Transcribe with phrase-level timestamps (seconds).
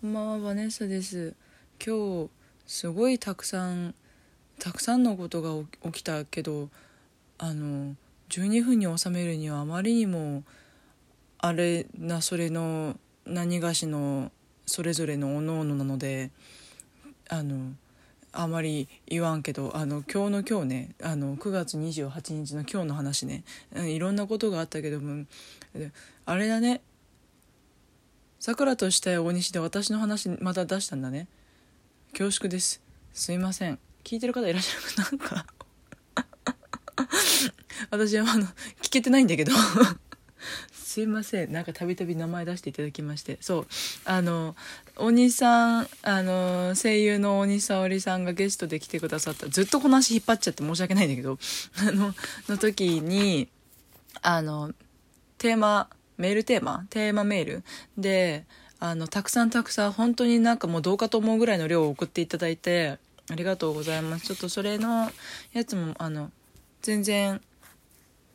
[0.00, 1.34] こんばんはバネッサです。
[1.78, 2.30] 今日
[2.66, 3.94] すごいたくさん
[4.58, 5.62] たくさんのことが
[5.92, 6.70] 起きたけど
[7.36, 7.94] あの
[8.30, 10.42] 12分に収めるにはあまりにも
[11.36, 14.32] あれなそれの何がしの
[14.64, 16.30] それぞれのおのおのなので
[17.28, 17.74] あの
[18.32, 23.44] あまり言わんけどあの今日の今日ねあの9月28日の今日の話ね
[23.74, 25.26] いろんなことがあったけども
[26.24, 26.80] あれだね
[28.40, 31.28] さくらとした大西で私の話また出したんだね。
[32.12, 32.80] 恐縮です。
[33.12, 33.78] すいません。
[34.02, 35.46] 聞いてる方いらっしゃるかなんか。
[37.90, 38.46] 私はあの
[38.80, 39.52] 聞けてないんだけど。
[40.72, 41.52] すいません。
[41.52, 43.36] なんかたびたび名前出していただきまして。
[43.42, 43.66] そう。
[44.06, 44.56] あの
[44.96, 49.50] 大西さんあの声優の大西沙織さんがゲストで来てくださった。
[49.50, 51.38] ずっとこの話引っ張っちゃって申し訳ないんだけど。
[51.76, 52.14] あの
[52.48, 53.50] の時に
[54.22, 54.72] あの
[55.36, 57.64] テーマメールテーマテーマメール。
[57.98, 58.44] で
[58.78, 62.98] あのたくさんたくさん本当になんかもうどうかと思うぐらいの量を送っていただいて
[63.30, 64.26] ありがとうございます。
[64.26, 65.10] ちょっとそれの
[65.52, 66.30] やつもあの
[66.82, 67.40] 全然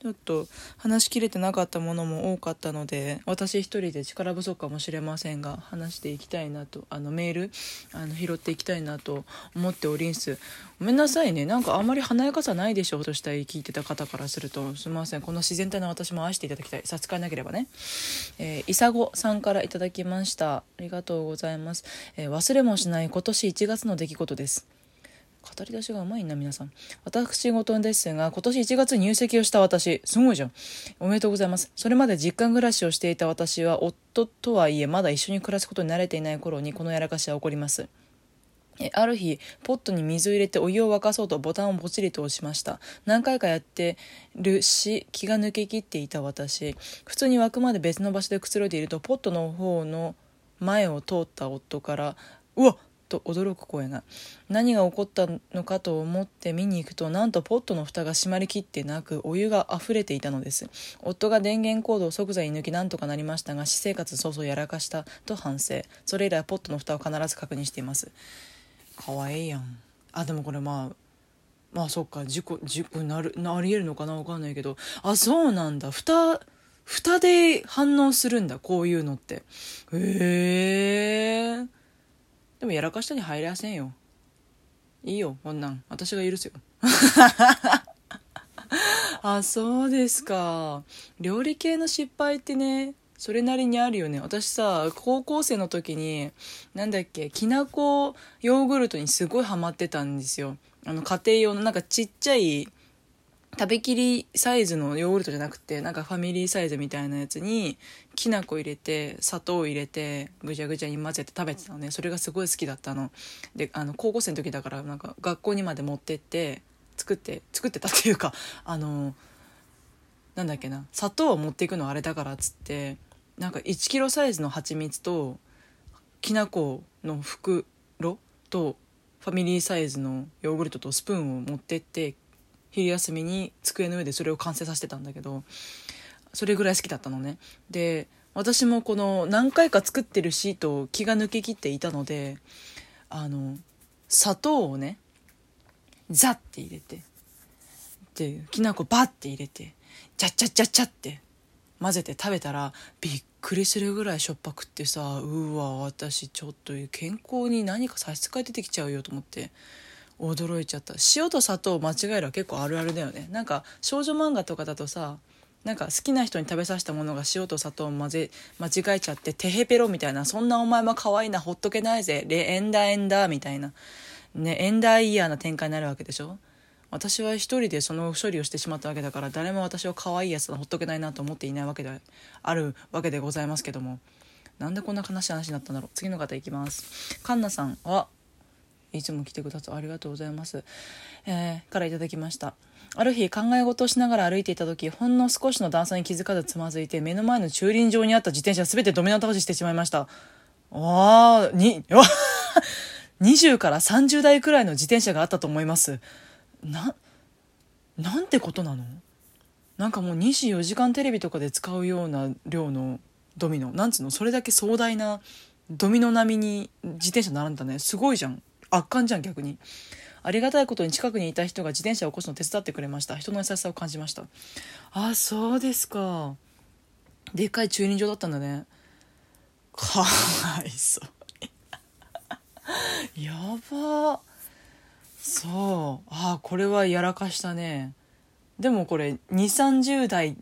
[0.06, 7.52] ちょっと話しきれてなかったものも多かったので私一人で力不足かもしれませんが話していきたいなとあのメール
[7.92, 9.25] あの拾っていきたいなと
[9.56, 10.38] 思っておりんす。
[10.78, 11.47] ごめんなさいね。
[11.47, 14.75] なんかあんまり華やかさないでしょとしたい聞いてた方からすると。
[14.75, 15.22] すみません。
[15.22, 16.81] この自然体の私も愛していただきたい。
[16.86, 17.66] 差し支えなければね。
[18.38, 20.58] え、いさごさんからいただきました。
[20.58, 21.84] ありがとうございます、
[22.17, 24.67] えー、忘れもしない今年1月の出来事です。
[25.45, 26.71] 語り出しがうまいな、皆さん。
[27.03, 30.51] 私事ですが、今年1月入籍をした私、すごいじゃん。
[30.99, 31.71] おめでとうございます。
[31.75, 37.88] それまで実家暮らしをしていた私は、夫とはいえ、まだ一緒に暮らすことに慣れていない頃に、このやらかしは起こります。
[38.93, 42.79] ある日、ポットに水を入れてお湯を沸かそうとボタンをポチリと押しました。
[43.05, 43.97] 何回かやって
[44.35, 46.75] るし、気が抜けきっていた私。
[47.05, 50.16] 普通に沸くまで別の場所でくつろいでいると、ポットの方の
[50.59, 52.16] 前を通った夫から、
[52.57, 52.77] うわ
[53.08, 54.03] と驚く声が。
[54.50, 60.69] 何が起こったのかと思って見に行くとなんとポットの蓋が閉まりきってなくお湯が溢れていたのです。
[61.02, 65.81] 夫が電源コードを即座に抜きなんとかなりましたが私生活早々やらかしたと反省。
[66.06, 68.12] それ以来ポットの蓋を必ず確認しています。
[68.96, 69.78] かわいいやん。
[70.12, 70.96] あでもこれまあ
[71.74, 74.78] まあそっか事故事故なるなりえるのかなわかんないけど。
[75.03, 75.91] あそうなんだ。
[75.91, 76.40] 蓋
[76.85, 79.44] 蓋で反応するんだこういうのって。
[79.91, 81.66] へえ
[82.59, 83.91] でもやらかしたに入りやせんよ。
[85.03, 85.83] いいよこんなん。
[85.89, 86.53] 私が許すよ。
[89.21, 90.83] あそうですか。
[91.19, 94.19] 料理系の失敗ってねそれなりにあるよね。
[94.19, 96.31] 私さ高校生の時に
[96.73, 100.57] なんだっけきなこヨーグルトにすごいハマってたんですよ。
[100.85, 102.67] あの家庭用のなんかちっちゃい
[103.57, 107.77] 食べきりサイズのヨーグルトじゃなくてなんかファミリーサイズみたいなやつに
[108.13, 111.91] きな粉入れて砂糖入れてぐちゃぐちゃに混ぜて食べてたのね。
[111.91, 113.11] それがすごい好きだったの。
[113.55, 116.61] であの高校生の時だからなんか学校にまで持ってって
[116.97, 118.33] 作って作ってたっていうか
[118.66, 119.16] あの
[120.35, 122.97] なんだっけな砂糖を持っていくのあれだからっつって
[123.37, 125.39] なんか1キロサイズの蜂蜜と
[126.19, 127.63] きな粉の袋
[128.49, 128.75] と
[129.19, 132.16] ファミリーサイズのヨーグルトとスプーンを持ってって
[132.75, 135.44] 昼休みに机の上でそれを完成させてたんだけど
[136.34, 137.38] それぐらい好きだったのね。
[137.72, 142.38] で私もこの何回か作ってるシートを気が抜けきっていたので
[143.09, 143.58] あの
[144.09, 144.97] 砂糖をね
[146.09, 147.02] ザッて入れて
[148.16, 149.74] できな粉バッて入れて
[150.18, 151.22] チャッチャッチャッチャって
[151.80, 159.52] 混ぜて食べたらびっくりするぐらいしょっぱくってさうわ私ちょっと健康に何か差し支え出てきちゃうよと思って。
[160.20, 160.96] 驚いちゃった。
[161.16, 163.28] 塩と砂糖を間違えるは結構あるあるだよね。
[163.31, 165.18] なんか少女漫画とかだとさ
[165.64, 172.24] なんか好きな人に食べさせたものが塩と砂糖を混ぜ間違えちゃってテヘペロみたいなそんなお前も可愛いなほっとけないぜ。
[172.28, 173.74] レエンダエンダみたいな。
[174.36, 176.38] ねエンダーイヤーな展開になるわけでしょ？
[176.92, 182.00] 私は一人でその処理をしてしまったわけだから誰も私を可愛いやつだほっとけないなと思っていないわけで
[182.42, 184.00] あるわけでございますけども。
[184.59, 185.90] なんでこんな悲しい話になったんだろう。
[185.94, 187.20] 次の方いきます。
[187.23, 188.08] カンナさんは
[188.96, 190.64] いつも来てくださいありがとうございます、
[191.26, 192.56] えー、からいただきました。
[192.97, 200.08] ある日考え事をしながら歩いていた時ほんの少しの段差に気づかずつまずいて目の前の駐輪場にあった自転車全てドミノ倒ししてしまいました。
[200.72, 201.84] ああに
[203.22, 206.00] 20から30台くらいの自転車があったと思います。
[206.64, 206.96] な
[207.97, 208.86] なんてことなの？
[209.78, 213.00] なんかもう24時間テレビとかで使うような量の
[213.38, 213.72] ドミノ。
[213.72, 214.12] なんつうの？
[214.12, 215.22] それだけ壮大な
[215.70, 217.80] ドミノ並みに自転車並んだね。
[217.80, 218.42] すごいじゃん。
[218.70, 219.58] 圧巻じゃん逆に。
[220.23, 223.16] ありがたいことに近くにいた人が自転車を起こすのを手伝ってくれました。
[223.16, 224.23] 人の優しさを感じました。
[224.91, 226.35] あそうですか。
[227.34, 228.66] でっかい駐輪場だったんだね。
[229.72, 230.06] かわ
[230.66, 231.09] いそう。
[233.22, 233.34] や
[233.70, 234.22] ば。
[235.20, 236.09] そう。
[236.09, 237.94] あこれはやらかしたね。
[238.59, 240.38] でもこれ2 3 0代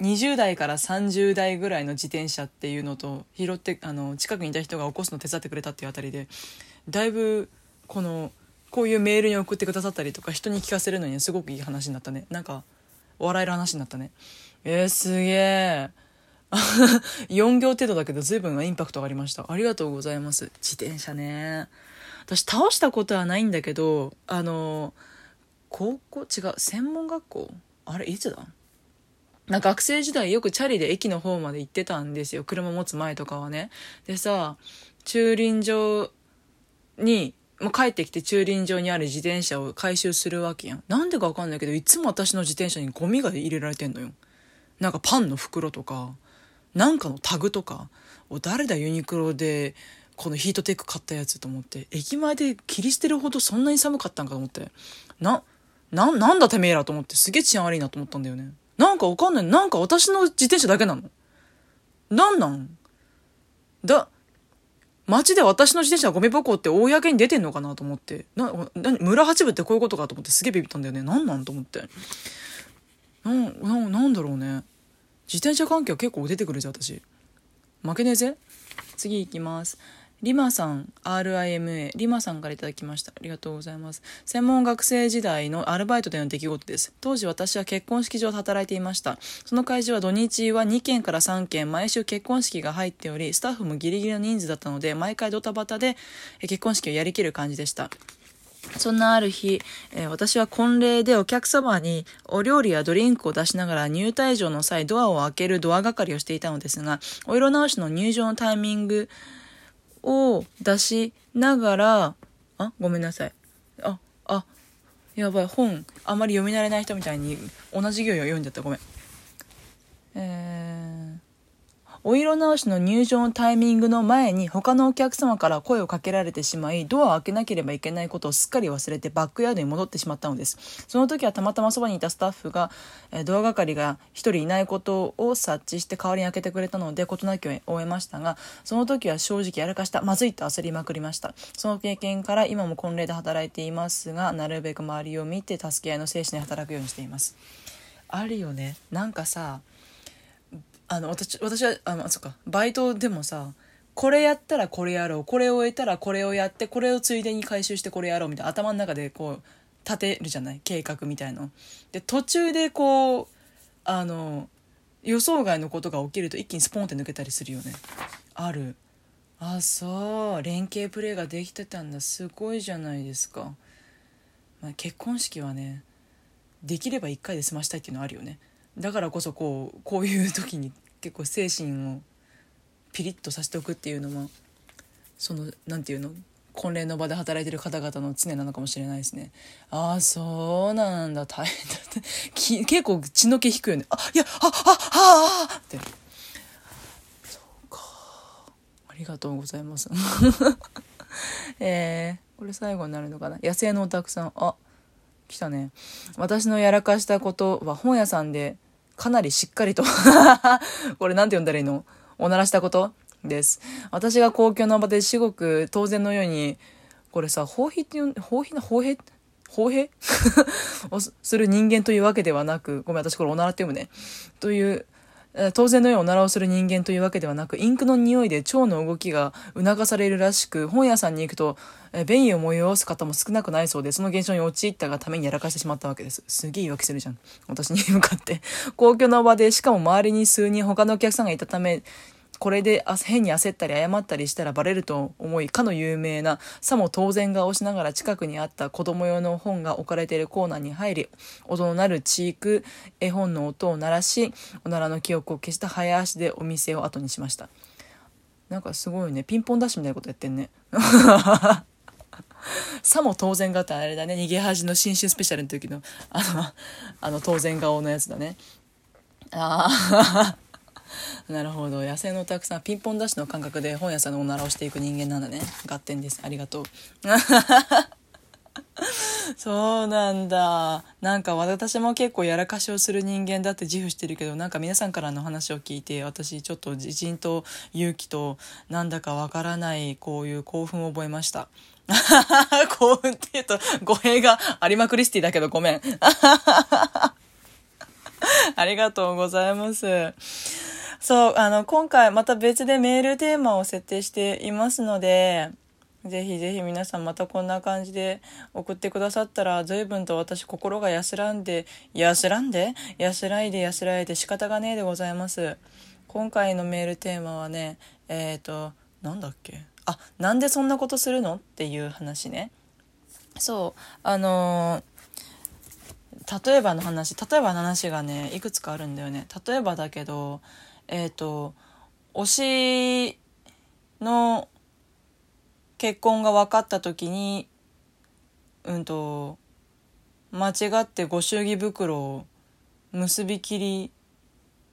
[0.00, 6.28] 20代から30代ぐらいの自転車っていうのと拾ってあの近くにいた人が起こすの手伝ってくれたっていうあたりで
[6.88, 7.48] だいぶ
[7.86, 8.32] この
[8.70, 12.26] こういうメールに送ってくださったりとか人に聞かせるのにすごくいい話になったね。
[12.30, 12.64] なんか
[13.18, 14.10] 笑える話になったね。
[14.64, 15.90] えー、すげえ。
[17.28, 19.46] 4行程度だけど随分インパクトがありました。
[19.48, 20.50] ありがとうございます。
[20.62, 21.68] 自転車ね。
[22.24, 24.92] 私倒したことはないんだけどあの
[25.70, 27.50] 高校違う専門学校？
[27.84, 28.46] あれいつだ？
[29.46, 32.44] な学生時代よくチャリで駅の方まで行ってたんですよ。
[32.44, 33.70] 車持つ前とかはね。
[34.06, 34.56] でさ
[35.04, 36.10] 駐輪場
[36.98, 40.84] にもう帰ってきて駐輪場にある自転車を回収するわけやん。
[40.88, 44.10] なんでかわかんないけどいつも私の自転車にゴミが入れられてんのよ。
[44.80, 46.14] なんかパンの袋とか
[46.74, 47.88] なんかのタグとか
[48.30, 49.74] お誰だユニクロで
[50.14, 54.70] このヒートテック買ったやつと思って駅前で切り捨てるほどそんなに寒かったんかと思って。
[55.20, 55.42] な
[55.90, 58.52] ななんだてめえらと思ってすげえ治安悪いなと思ったんだよね。
[58.76, 59.44] なんかわかんない。
[59.44, 61.02] なんか私の自転車だけなの。
[62.10, 62.76] なんなん？
[63.84, 64.08] だ
[65.08, 68.26] 街で私の自転車ゴミ箱って公に出てんのかなと思って。
[68.36, 71.02] な、な、村八部ってこういうことかと思ってすげえビビったんだよね。
[71.02, 71.88] なんなんと思って。
[73.24, 74.62] な、な、なんだろうね。
[75.26, 77.00] 自転車関係は結構出てくるじゃん、私。
[77.82, 78.36] 負けねえぜ。
[78.96, 79.78] 次行きます。
[80.20, 83.12] リマさん、RIMA、リマさんから頂きました。
[83.12, 84.02] ありがとうございます。
[84.26, 86.92] 専門学生時代のアルバイトでの出来事です。
[87.00, 89.16] 当時私は結婚式場で働いていました。
[89.44, 95.96] その会場は土日は2件から3件、毎週結婚式が入っており、スタッフもギリギリの人数だったので、毎回ドタバタで
[96.40, 97.88] 結婚式をやりきる感じでした。
[98.76, 99.62] そんなある日、
[99.92, 109.08] えー、私は婚礼でお客様にお料理やドリンクを出しながら入退場の際ドアを開けるドア係をしていたのですが、お色直しの入場のタイミング
[110.08, 112.14] を出しながら、
[112.56, 113.32] あ、ごめんなさい。
[113.82, 114.44] あ、あ、
[115.14, 117.36] やばい、本、あまり読み慣れない人みたいに
[117.72, 118.62] 同じ行を読んじゃった。
[118.62, 118.80] ごめん。
[120.14, 120.47] えー、
[122.10, 130.56] お色直しの入場のタイミングの前に他のお客様から声をかけられてしまいドアを開けなければいけないことをすっかり忘れてバックヤードに戻ってしまったのです。
[130.88, 132.70] その時はたまたまそばにいたスタッフが、
[133.10, 141.34] えドア係が1人いないことを察知して代わりに開けてくれたので事なきを終えましたがその時は正直やらかしたまずいと焦りまくりました。
[141.58, 147.36] その経験から今も婚礼で働いていますがなるべく周りを見て助け合いの精神で働くようにしています。
[148.08, 148.78] あるよね。
[148.90, 149.60] なんかさ
[150.88, 152.34] あの私私はあのそっか。
[152.46, 153.52] バイトでもさ
[153.94, 159.42] これやったらこれやろうこれを終えたらこれをやってこれをついでに回収してこれやろうみたいな頭の中でこう
[159.84, 160.60] 立てるじゃない？
[160.62, 161.50] 計画みたいの。
[161.92, 163.26] で途中でこう
[163.84, 164.48] あの
[165.02, 167.72] 予想外のことが起きると一気にスポンって抜けたりするよね。
[168.34, 168.74] ある。
[169.40, 170.42] あそう。
[170.42, 172.00] 連携プレーができてたんだ。
[172.00, 173.54] すごいじゃないですか、
[174.60, 175.82] まあ、結婚式はね
[176.62, 178.38] できれば1回で済ましたいっていうのはあるよね。
[178.78, 182.00] だからこそこうこういう時に結構精神を
[182.92, 184.30] ピリッとさせておくっていうのも
[185.16, 186.12] その何て言うの
[186.58, 189.30] 婚礼の場で働いてる方々の常なのかもしれないですね。
[189.70, 191.24] ああ、そうなんだ。
[191.24, 192.00] 大変だって。
[192.64, 193.86] 結構血の気引くよね。
[193.90, 195.78] あ、いや、あ、あ、あ、あって。
[197.22, 197.80] そうか。
[198.88, 199.88] ありがとうございます。
[201.60, 203.38] えー、これ最後になるのかな。
[203.40, 204.32] 野生のおたくさん。
[204.34, 204.56] あ、
[205.28, 205.70] 来たね。
[206.16, 208.56] 私のやらかしたことは本屋さんで
[208.98, 209.82] かなりしっかりと
[210.98, 211.84] これなんて読んだらいいの？
[212.18, 212.92] おならしたこと？
[213.24, 213.60] です。
[213.90, 216.58] 私が公共の場で至極当然のように、
[217.10, 218.98] これさ、放棄って言う、放棄な、放屁？
[219.48, 219.90] 放屁？
[220.90, 223.88] をする人間というわけではなく、ごめん、私これおならって読むね。
[224.40, 224.84] という、
[225.54, 231.56] 当然のようにおならをする人間というわけではなく、インクの匂いで腸の動きが促されるらしく、本屋さんに行くと、
[231.92, 236.22] え便意を催す方も少なくないそうで、その現象に陥ったがためにやらかしてしまったわけです。
[236.26, 237.18] すげえ言い訳するじゃん。
[237.46, 238.40] 私に向かって。
[238.76, 241.82] 公共の場で、しかも周りに数人他のお客さんがいたため、
[242.38, 251.08] これで変に焦ったり謝ったりしたらバレると思いかの有名なさも当然顔しながら近くにあった子供用の本が置かれているコーナーに入り
[251.46, 252.64] 音の鳴るチーク
[253.00, 254.32] 絵本の音を鳴らし
[254.64, 257.48] おならの記憶を消した早足でお店を後にしました。
[258.48, 260.48] なんかすごいねピンポンダッシュみたいなことやってんね。
[262.82, 266.44] さも当然顔ってあれだね逃げ恥の新春スペシャルの時のあの
[267.00, 268.36] あの当然顔のやつだね。
[269.32, 270.36] ああ
[271.28, 276.64] なるほど野生のたくさんピンポンダッシュの感覚で本屋さんのおならをしていく人間なんだね合点ですありがとう
[279.36, 280.84] そうなんだ。
[281.00, 291.48] なんか私も結構やらかしをする人間だって自負してるけど、なんか皆さんからの話を聞いて、私ちょっと自信と勇気と、なんだかわからないこういう興奮を覚えました。
[292.78, 295.80] 興奮って言うと語弊が有馬クリスティだけどごめん。
[298.56, 300.77] ありがとうございます。
[301.00, 305.50] そう、あの、今回また別でメールテーマを設定していますので、
[306.04, 308.20] ぜひぜひ皆さんまたこんな感じで
[308.54, 315.56] 送ってくださったら随分と私心が安らんで、安らんで安らいで安らいで仕方がねえでございます。
[316.06, 317.78] 今回のメールテーマはね、
[318.08, 319.60] えっ、ー、と、なんだっけ？
[319.86, 321.34] あ、なんでそんなことするの？
[321.34, 322.50] っていう話ね。
[323.38, 329.26] そう、あのー、例えばの話、例えばの話がね、いくつかあるんだよね。
[329.46, 330.40] 例えばだけど、
[330.88, 331.54] えっ、ー、と、
[332.14, 333.18] 推し
[334.00, 334.48] の
[335.76, 337.48] 結婚が分かった時に
[338.64, 339.38] うんと
[340.30, 342.26] 間違ってご祝儀袋を
[342.92, 343.90] 結び切り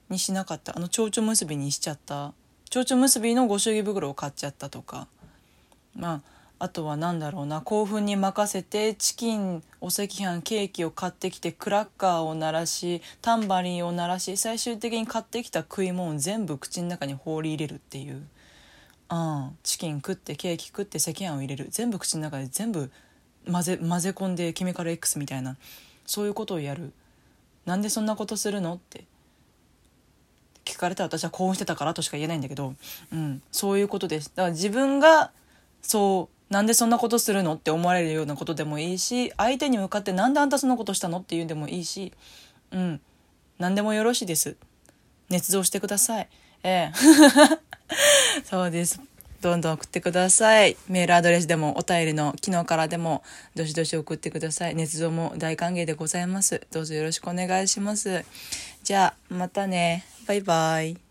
[0.10, 0.76] にしなかった。
[0.76, 2.34] あの蝶々結びにしちゃった。
[2.70, 5.08] 蝶々結びのご祝儀袋を買っちゃったとか。
[5.96, 7.62] まああとは何だろうな。
[7.62, 18.26] 興奮に任せてチキンお赤飯ケーキを買ってきてクラッカーを鳴らしタンバリンを鳴らし最終的に買ってきた食い物を全部口の中に放り入れるっていう。
[19.08, 21.68] うん、チキン食ってケーキ食って赤飯を入れる。
[21.70, 22.90] 全部口の中で全部
[23.52, 25.58] 混ぜ混ぜ込んでケミカル X みたいな。
[26.06, 26.94] そういうことをやる。
[27.66, 29.04] なんでそんなことするのって。
[30.64, 32.74] 聞かれたら私は興奮してたからとしか言えないんだけど、
[33.14, 34.32] うん、そういうことです。
[34.36, 35.32] だから自分が
[35.84, 42.14] そうなんでそんなことするのって思われるようなことでもいいし相手に向かってなんであんたそんなことしたのって言うんでもいいし
[42.72, 43.02] うん
[43.58, 44.58] 何でもよろしいです
[45.30, 46.30] 捏造してください
[46.64, 46.92] ええ
[48.44, 49.00] そうです。
[49.42, 50.76] どんどん送ってください。
[50.88, 53.24] メールアドレスでもお便りの機能からでも
[53.54, 54.76] どしどし送ってください。
[54.76, 56.66] 捏造も大歓迎でございます。
[56.72, 58.26] どうぞよろしくお願いします。
[58.84, 60.06] じゃあ、またね。
[60.26, 61.05] バイバイ。